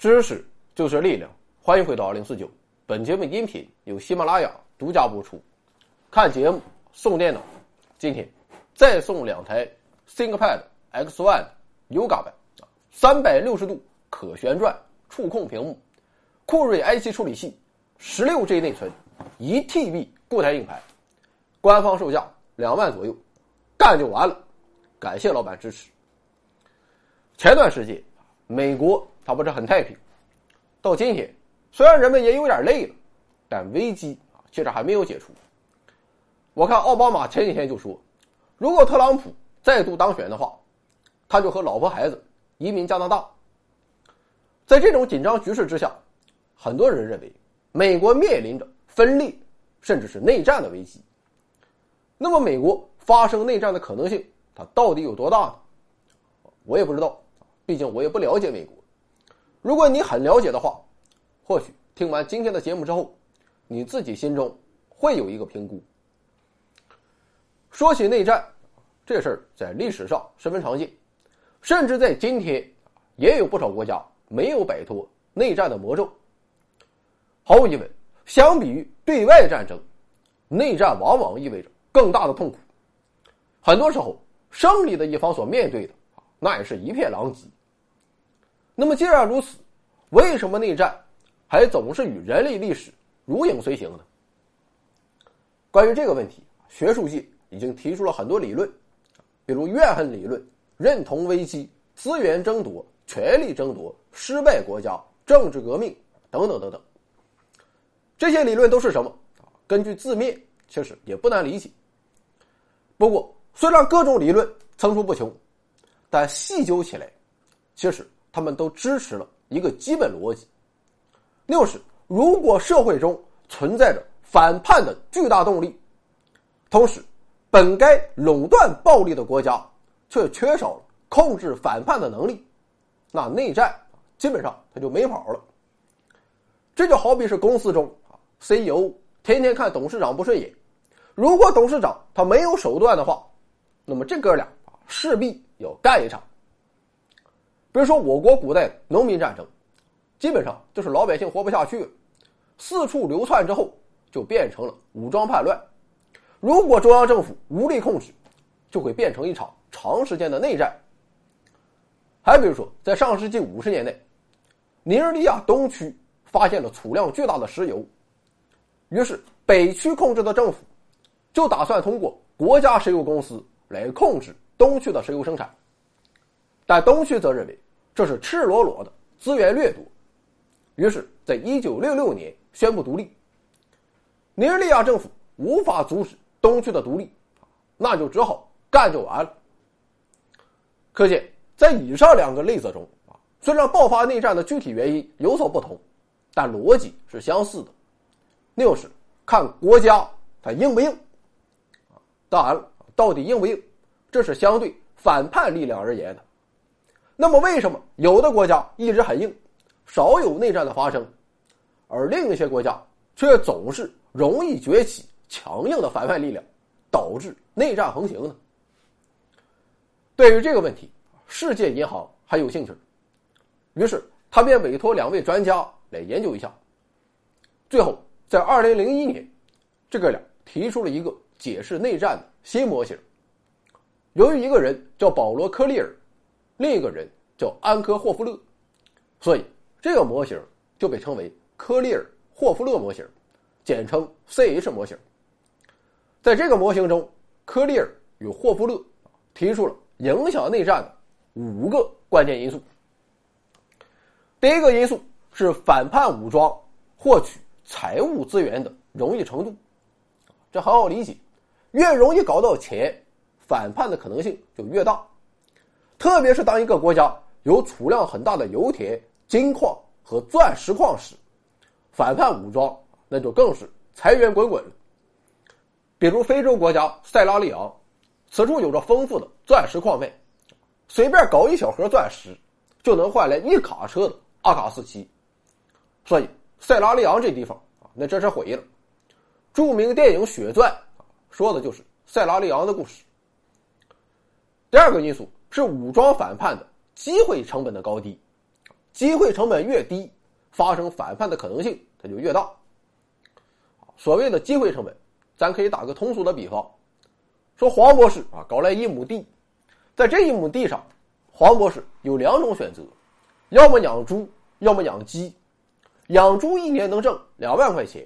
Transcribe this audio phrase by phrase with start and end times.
[0.00, 0.42] 知识
[0.74, 1.30] 就是力量，
[1.60, 2.50] 欢迎回到二零四九。
[2.86, 5.38] 本节目音频由喜马拉雅独家播出。
[6.10, 6.58] 看节目
[6.90, 7.42] 送电脑，
[7.98, 8.26] 今天
[8.74, 9.68] 再送两台
[10.08, 11.44] ThinkPad X1
[11.90, 12.32] Yoga 版，
[12.90, 14.74] 三百六十度可旋转
[15.10, 15.78] 触控屏幕，
[16.46, 17.54] 酷睿 i7 处理器，
[17.98, 18.90] 十六 G 内存，
[19.36, 20.80] 一 TB 固态硬盘，
[21.60, 23.14] 官方售价两万左右，
[23.76, 24.34] 干就完了。
[24.98, 25.90] 感谢老板支持。
[27.36, 28.02] 前段时间，
[28.52, 29.96] 美国它不是很太平，
[30.82, 31.32] 到今天
[31.70, 32.94] 虽然人们也有点累了，
[33.48, 35.32] 但危机啊其实还没有解除。
[36.52, 37.96] 我看奥巴马前几天就说，
[38.58, 39.32] 如果特朗普
[39.62, 40.52] 再度当选的话，
[41.28, 42.20] 他就和老婆孩子
[42.58, 43.24] 移民加拿大。
[44.66, 45.94] 在这种紧张局势之下，
[46.56, 47.32] 很多人认为
[47.70, 49.32] 美国面临着分裂
[49.80, 51.00] 甚至是内战的危机。
[52.18, 55.54] 那么，美国发生内战的可能性，它到底有多大呢？
[56.64, 57.16] 我也不知道。
[57.70, 58.74] 毕竟我也不了解美国，
[59.62, 60.76] 如果你很了解的话，
[61.44, 63.14] 或许听完今天的节目之后，
[63.68, 64.52] 你自己心中
[64.88, 65.80] 会有一个评估。
[67.70, 68.44] 说起内战，
[69.06, 70.90] 这事儿在历史上十分常见，
[71.62, 72.68] 甚至在今天，
[73.14, 76.12] 也有不少国家没有摆脱内战的魔咒。
[77.44, 77.88] 毫无疑问，
[78.26, 79.80] 相比于对外战争，
[80.48, 82.58] 内战往往意味着更大的痛苦。
[83.60, 85.94] 很多时候，胜利的一方所面对的，
[86.40, 87.46] 那也是一片狼藉。
[88.80, 89.58] 那么，既然如此，
[90.08, 90.98] 为什么内战
[91.46, 92.90] 还总是与人类历史
[93.26, 94.00] 如影随形呢？
[95.70, 98.66] 关于这个问题，学术界已经提出了很多理论，
[99.44, 100.42] 比如怨恨理论、
[100.78, 105.94] 认同危机、资源争夺、权力争夺、失败国家、政治革命
[106.30, 106.80] 等等等等。
[108.16, 109.14] 这些理论都是什么？
[109.66, 110.34] 根据字面，
[110.68, 111.68] 其实也不难理解。
[112.96, 115.30] 不过，虽然各种理论层出不穷，
[116.08, 117.12] 但细究起来，
[117.76, 118.08] 其实。
[118.32, 120.46] 他们都支持了一个基本逻辑，
[121.46, 125.76] 那就是如果社会中存在着反叛的巨大动力，
[126.70, 127.02] 同时
[127.50, 129.60] 本该垄断暴力的国家
[130.08, 132.44] 却缺少了控制反叛的能力，
[133.10, 133.74] 那内战
[134.18, 135.40] 基本上他就没跑了。
[136.76, 138.92] 这就好比是公司中啊，CEO
[139.24, 140.54] 天天看董事长不顺眼，
[141.16, 143.20] 如果董事长他没有手段的话，
[143.84, 146.22] 那么这哥俩啊势必要干一场。
[147.72, 149.46] 比如说，我国古代农民战争，
[150.18, 151.88] 基本上就是老百姓活不下去，
[152.58, 153.72] 四处流窜之后，
[154.10, 155.56] 就变成了武装叛乱。
[156.40, 158.12] 如果中央政府无力控制，
[158.70, 160.74] 就会变成一场长时间的内战。
[162.22, 163.94] 还比如说，在上世纪五十年代，
[164.82, 167.84] 尼日利亚东区发现了储量巨大的石油，
[168.88, 170.58] 于是北区控制的政府
[171.32, 175.48] 就打算通过国家石油公司来控制东区的石油生产。
[176.70, 177.58] 但东区则认为
[177.92, 179.82] 这是赤裸裸的资源掠夺，
[180.76, 183.12] 于是，在一九六六年宣布独立。
[184.36, 187.12] 尼日利亚政府无法阻止东区的独立，
[187.76, 189.34] 那就只好干就完了。
[190.92, 195.76] 可见，在以上两个例子中啊，虽然爆发内战的具体原因有所不同，
[196.34, 197.68] 但逻辑是相似的，
[198.54, 198.88] 那就是
[199.26, 200.08] 看国家
[200.40, 200.96] 它硬不硬。
[202.28, 202.64] 当然了，
[202.94, 203.60] 到底硬不硬，
[204.08, 206.24] 这是相对反叛力量而言的。
[207.20, 209.30] 那么，为什么有的国家一直很硬，
[209.84, 211.06] 少有内战的发生，
[211.86, 212.82] 而另一些国家
[213.14, 216.42] 却总是容易崛起强硬的反外力量，
[216.90, 218.34] 导致内战横行呢？
[220.16, 220.90] 对于这个问题，
[221.26, 222.72] 世界银行还有兴趣，
[223.74, 226.50] 于是他便委托两位专家来研究一下。
[227.68, 229.30] 最后，在二零零一年，
[229.90, 232.98] 这个俩提出了一个解释内战的新模型。
[234.14, 235.94] 由于一个人叫保罗·科利尔。
[236.60, 237.08] 另一个人
[237.38, 238.38] 叫安科霍夫勒，
[239.18, 239.42] 所以
[239.80, 240.38] 这个模型
[240.78, 242.04] 就被称为科利尔
[242.34, 243.02] 霍夫勒模型，
[243.64, 244.94] 简称 CH 模型。
[246.20, 247.10] 在这个模型中，
[247.46, 248.78] 科利尔与霍夫勒
[249.32, 250.94] 提出了影响内战的
[251.32, 252.62] 五个关键因素。
[254.38, 255.02] 第一个因素
[255.32, 256.54] 是反叛武装
[256.94, 259.56] 获取财务资源的容易程度，
[260.52, 261.16] 这很好理解，
[261.70, 262.94] 越容易搞到钱，
[263.48, 265.02] 反叛的可能性就越大。
[266.00, 268.98] 特别是当一个国家有储量很大的油田、
[269.28, 271.14] 金矿和钻石矿时，
[271.92, 272.74] 反叛武装
[273.06, 274.64] 那就更是财源滚滚。
[275.98, 277.70] 比如非洲国家塞拉利昂，
[278.30, 280.10] 此处有着丰富的钻石矿脉，
[280.88, 282.34] 随便搞一小盒钻石，
[282.82, 285.06] 就能换来一卡车的阿卡四七。
[286.06, 286.26] 所以
[286.60, 288.62] 塞拉利昂这地方啊，那真是毁了。
[289.52, 290.72] 著名电影《血钻》
[291.30, 293.04] 说的就是塞拉利昂的故事。
[294.70, 295.30] 第二个因素。
[295.50, 298.18] 是武装反叛的机会成本的高低，
[298.92, 300.10] 机会成本越低，
[300.52, 302.50] 发生反叛的可能性它就越大。
[303.96, 304.96] 所谓的机会成本，
[305.36, 306.64] 咱可以打个通俗的比方，
[307.56, 309.26] 说黄博士啊搞来一亩地，
[309.96, 310.82] 在这一亩地上，
[311.32, 312.82] 黄博士有两种选择，
[313.50, 314.28] 要么养猪，
[314.60, 315.34] 要么养鸡。
[316.08, 318.04] 养猪一年能挣两万块钱，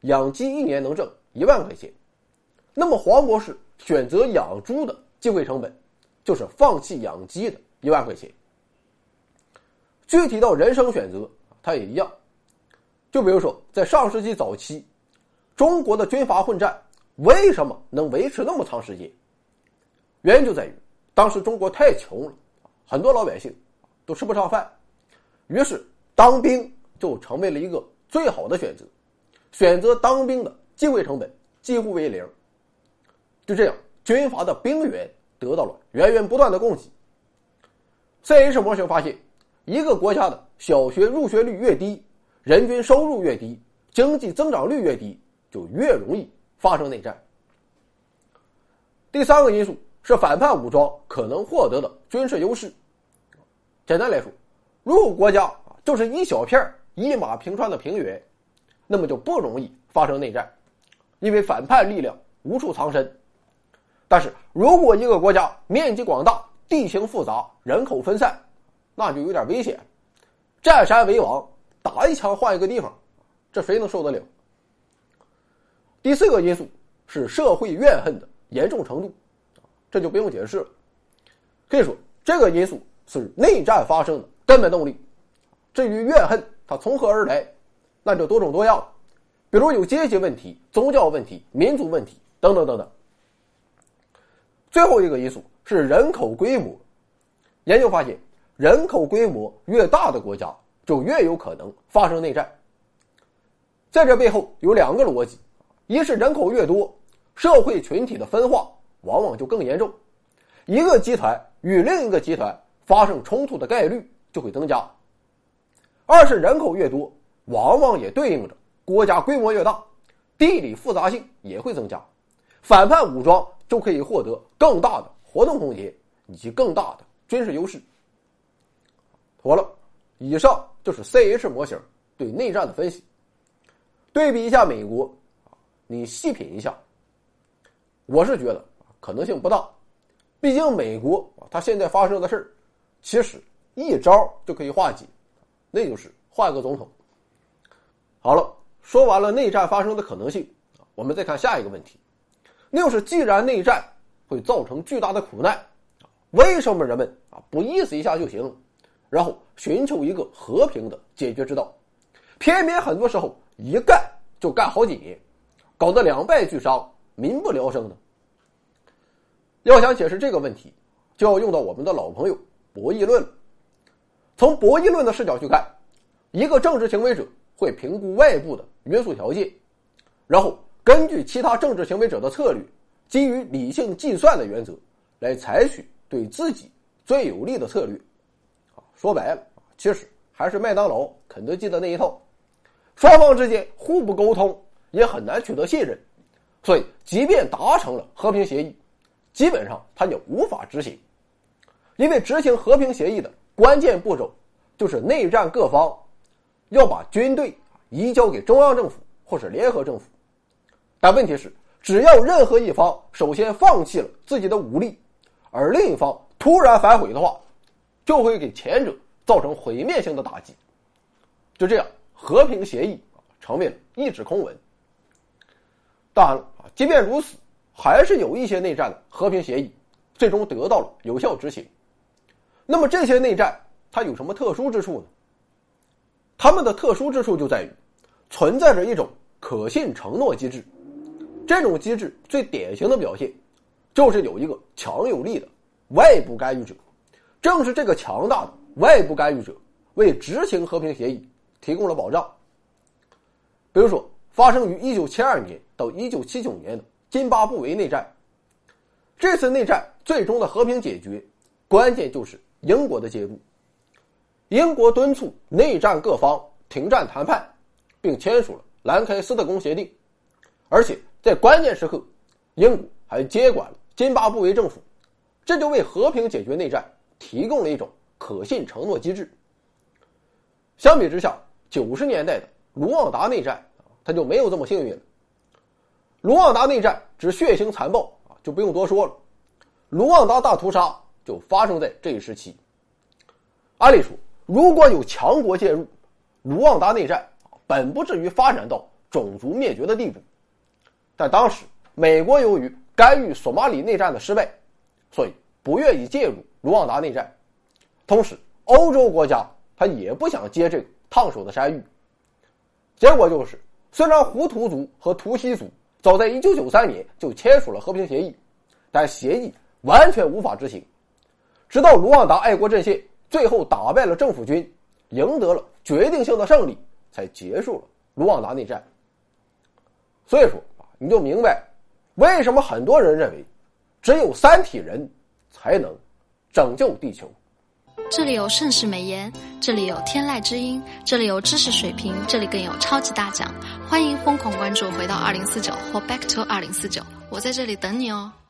[0.00, 1.92] 养鸡一年能挣一万块钱。
[2.74, 5.72] 那么黄博士选择养猪的机会成本，
[6.28, 8.30] 就是放弃养鸡的一万块钱。
[10.06, 11.26] 具体到人生选择，
[11.62, 12.06] 它也一样。
[13.10, 14.84] 就比如说，在上世纪早期，
[15.56, 16.78] 中国的军阀混战
[17.14, 19.10] 为什么能维持那么长时间？
[20.20, 20.74] 原因就在于
[21.14, 22.34] 当时中国太穷了，
[22.86, 23.50] 很多老百姓
[24.04, 24.70] 都吃不上饭，
[25.46, 25.82] 于是
[26.14, 26.70] 当兵。
[27.00, 28.84] 就成为了一个最好的选择，
[29.52, 31.32] 选择当兵的机会成本
[31.62, 32.28] 几乎为零。
[33.46, 36.82] 就这样，军阀的兵源得到了源源不断的供给。
[38.22, 38.60] C.H.
[38.60, 39.16] 模型发现，
[39.64, 42.02] 一个国家的小学入学率越低，
[42.42, 43.58] 人均收入越低，
[43.92, 45.18] 经济增长率越低，
[45.50, 47.16] 就越容易发生内战。
[49.10, 52.70] 第三个因素是反叛武装可能获得的军事优势。
[53.86, 54.30] 简单来说，
[54.82, 55.50] 如果国家
[55.84, 58.20] 就是一小片一马平川的平原，
[58.86, 60.52] 那么就不容易发生内战，
[61.20, 63.10] 因为反叛力量无处藏身。
[64.08, 68.34] 但是如果一个国家面积广大、地形复杂、人口分散，
[68.94, 69.78] 那就有点危险。
[70.62, 71.46] 占山为王，
[71.82, 72.92] 打一枪换一个地方，
[73.52, 74.20] 这谁能受得了？
[76.02, 76.68] 第四个因素
[77.06, 79.12] 是社会怨恨的严重程度，
[79.90, 80.66] 这就不用解释了。
[81.68, 81.94] 可以说，
[82.24, 84.98] 这个因素是内战发生的根本动力。
[85.74, 87.46] 至于怨恨，它从何而来？
[88.02, 88.88] 那就多种多样了，
[89.50, 92.88] 比如有阶级问题、宗教问题、民族问题等等等等。
[94.78, 96.72] 最后一个因素是人口规模。
[97.64, 98.16] 研究发现，
[98.56, 100.54] 人口规模越大的国家，
[100.86, 102.48] 就越有可能发生内战。
[103.90, 105.40] 在这背后有两个逻辑：
[105.88, 106.96] 一是人口越多，
[107.34, 108.70] 社会群体的分化
[109.00, 109.92] 往往就更严重，
[110.66, 114.88] 一个集团与另一个集团发生冲突的概率就会增加。
[116.06, 117.12] 二是人口越多，
[117.46, 118.54] 往往也对应着
[118.84, 119.82] 国家规模越大，
[120.38, 122.00] 地理复杂性也会增加，
[122.62, 125.92] 反叛武装就可以获得更大的活动空间
[126.26, 127.80] 以及更大的军事优势。
[129.40, 129.68] 妥了，
[130.18, 131.78] 以上就是 C H 模型
[132.16, 133.04] 对内战的分析。
[134.12, 135.14] 对比一下美国，
[135.86, 136.76] 你细品一下，
[138.06, 138.64] 我是觉得
[138.98, 139.68] 可能性不大，
[140.40, 142.52] 毕竟美国它现在发生的事，
[143.00, 143.40] 其实
[143.74, 145.04] 一招就可以化解。
[145.70, 146.88] 那就是换个总统。
[148.20, 150.48] 好了，说完了内战发生的可能性，
[150.94, 151.98] 我们再看下一个问题，
[152.70, 153.82] 那就是既然内战
[154.26, 155.58] 会造成巨大的苦难，
[156.32, 158.54] 为什么人们啊不意思一下就行，
[159.08, 161.74] 然后寻求一个和平的解决之道，
[162.38, 164.04] 偏偏很多时候一干
[164.38, 165.18] 就干好几年，
[165.76, 167.96] 搞得两败俱伤、民不聊生的？
[169.62, 170.72] 要想解释这个问题，
[171.16, 172.38] 就要用到我们的老朋友
[172.72, 173.26] 博弈论。
[174.36, 175.66] 从博弈论的视角去看，
[176.30, 179.50] 一个政治行为者会评估外部的约束条件，
[180.26, 180.58] 然后
[180.88, 182.62] 根据其他政治行为者的策略，
[183.08, 184.72] 基于理性计算的原则，
[185.18, 186.72] 来采取对自己
[187.04, 187.94] 最有利的策略。
[188.96, 189.42] 说白了，
[189.76, 192.18] 其实还是麦当劳、肯德基的那一套。
[192.96, 194.58] 双方之间互不沟通，
[194.90, 195.94] 也很难取得信任，
[196.62, 198.74] 所以即便达成了和平协议，
[199.34, 200.98] 基本上他就无法执行，
[201.96, 203.30] 因为执行和平协议的。
[203.54, 204.34] 关键步骤
[204.78, 205.94] 就是内战各方
[206.70, 207.54] 要把军队
[207.90, 210.06] 移交给中央政府或是联合政府，
[211.00, 214.98] 但问题是，只要任何一方首先放弃了自己的武力，
[215.50, 217.38] 而另一方突然反悔的话，
[218.04, 220.54] 就会给前者造成毁灭性的打击。
[221.56, 223.00] 就这样，和平协议
[223.40, 224.56] 成为了一纸空文。
[226.12, 227.36] 当然了啊，即便如此，
[227.72, 229.70] 还是有一些内战的和平协议
[230.14, 231.64] 最终得到了有效执行。
[232.66, 233.58] 那么这些内战
[233.92, 235.04] 它有什么特殊之处呢？
[236.36, 237.70] 他们的特殊之处就在于
[238.30, 239.08] 存在着一种
[239.40, 240.64] 可信承诺机制。
[241.48, 243.32] 这种机制最典型的表现
[243.94, 245.48] 就是有一个强有力的
[245.88, 246.74] 外部干预者。
[247.40, 249.56] 正是这个强大的外部干预者
[249.94, 251.26] 为执行和平协议
[251.62, 252.30] 提供了保障。
[253.72, 258.06] 比如说，发生于一九七二年到一九七九年的津巴布韦内战，
[259.18, 261.24] 这次内战最终的和平解决
[261.66, 262.38] 关键就是。
[262.62, 263.38] 英国的介入，
[264.48, 267.48] 英国敦促内战各方停战谈判，
[268.00, 269.88] 并签署了兰开斯特公协定，
[270.68, 272.02] 而且在关键时刻，
[272.54, 274.80] 英国还接管了津巴布韦政府，
[275.44, 276.84] 这就为和平解决内战
[277.18, 279.30] 提供了一种可信承诺机制。
[280.76, 281.36] 相比之下，
[281.68, 283.60] 九十年代的卢旺达内战，
[284.04, 285.00] 他就没有这么幸运了。
[286.20, 289.12] 卢旺达内战之血腥残暴啊，就不用多说了。
[289.88, 290.94] 卢旺达大屠杀
[291.24, 292.56] 就发生在这一时期。
[293.78, 294.12] 按理说，
[294.46, 295.86] 如果有强国介入，
[296.42, 297.28] 卢旺达内战
[297.66, 300.20] 本不至于发展到种族灭绝的地步。
[301.18, 301.64] 但当时
[301.96, 304.48] 美国由于干预索马里内战的失败，
[305.10, 305.32] 所以
[305.64, 307.28] 不愿意介入卢旺达内战。
[308.06, 309.44] 同时，欧洲国家
[309.76, 311.82] 他也不想接这个烫手的山芋。
[312.94, 313.60] 结果就是，
[313.90, 315.68] 虽然胡图族和图西族
[316.00, 318.32] 早在1993年就签署了和平协议，
[318.92, 320.80] 但协议完全无法执行。
[321.68, 324.72] 直到卢旺达爱国阵线最后打败了政府军，
[325.08, 326.78] 赢得了决定性的胜利，
[327.10, 327.82] 才结束了
[328.14, 328.80] 卢旺达内战。
[330.28, 330.62] 所以说
[330.98, 331.62] 你就明白
[332.16, 333.44] 为什么很多人认为，
[334.02, 335.08] 只有三体人
[335.50, 335.94] 才能
[336.52, 337.30] 拯救地球。
[338.10, 343.52] 这里有盛世美颜，这里有天籁之音，这里有知识水平，这里更有超级大奖。
[343.88, 348.32] 欢迎疯狂关注，回到二零四九或 Back to 二零四九，我在这里等你哦。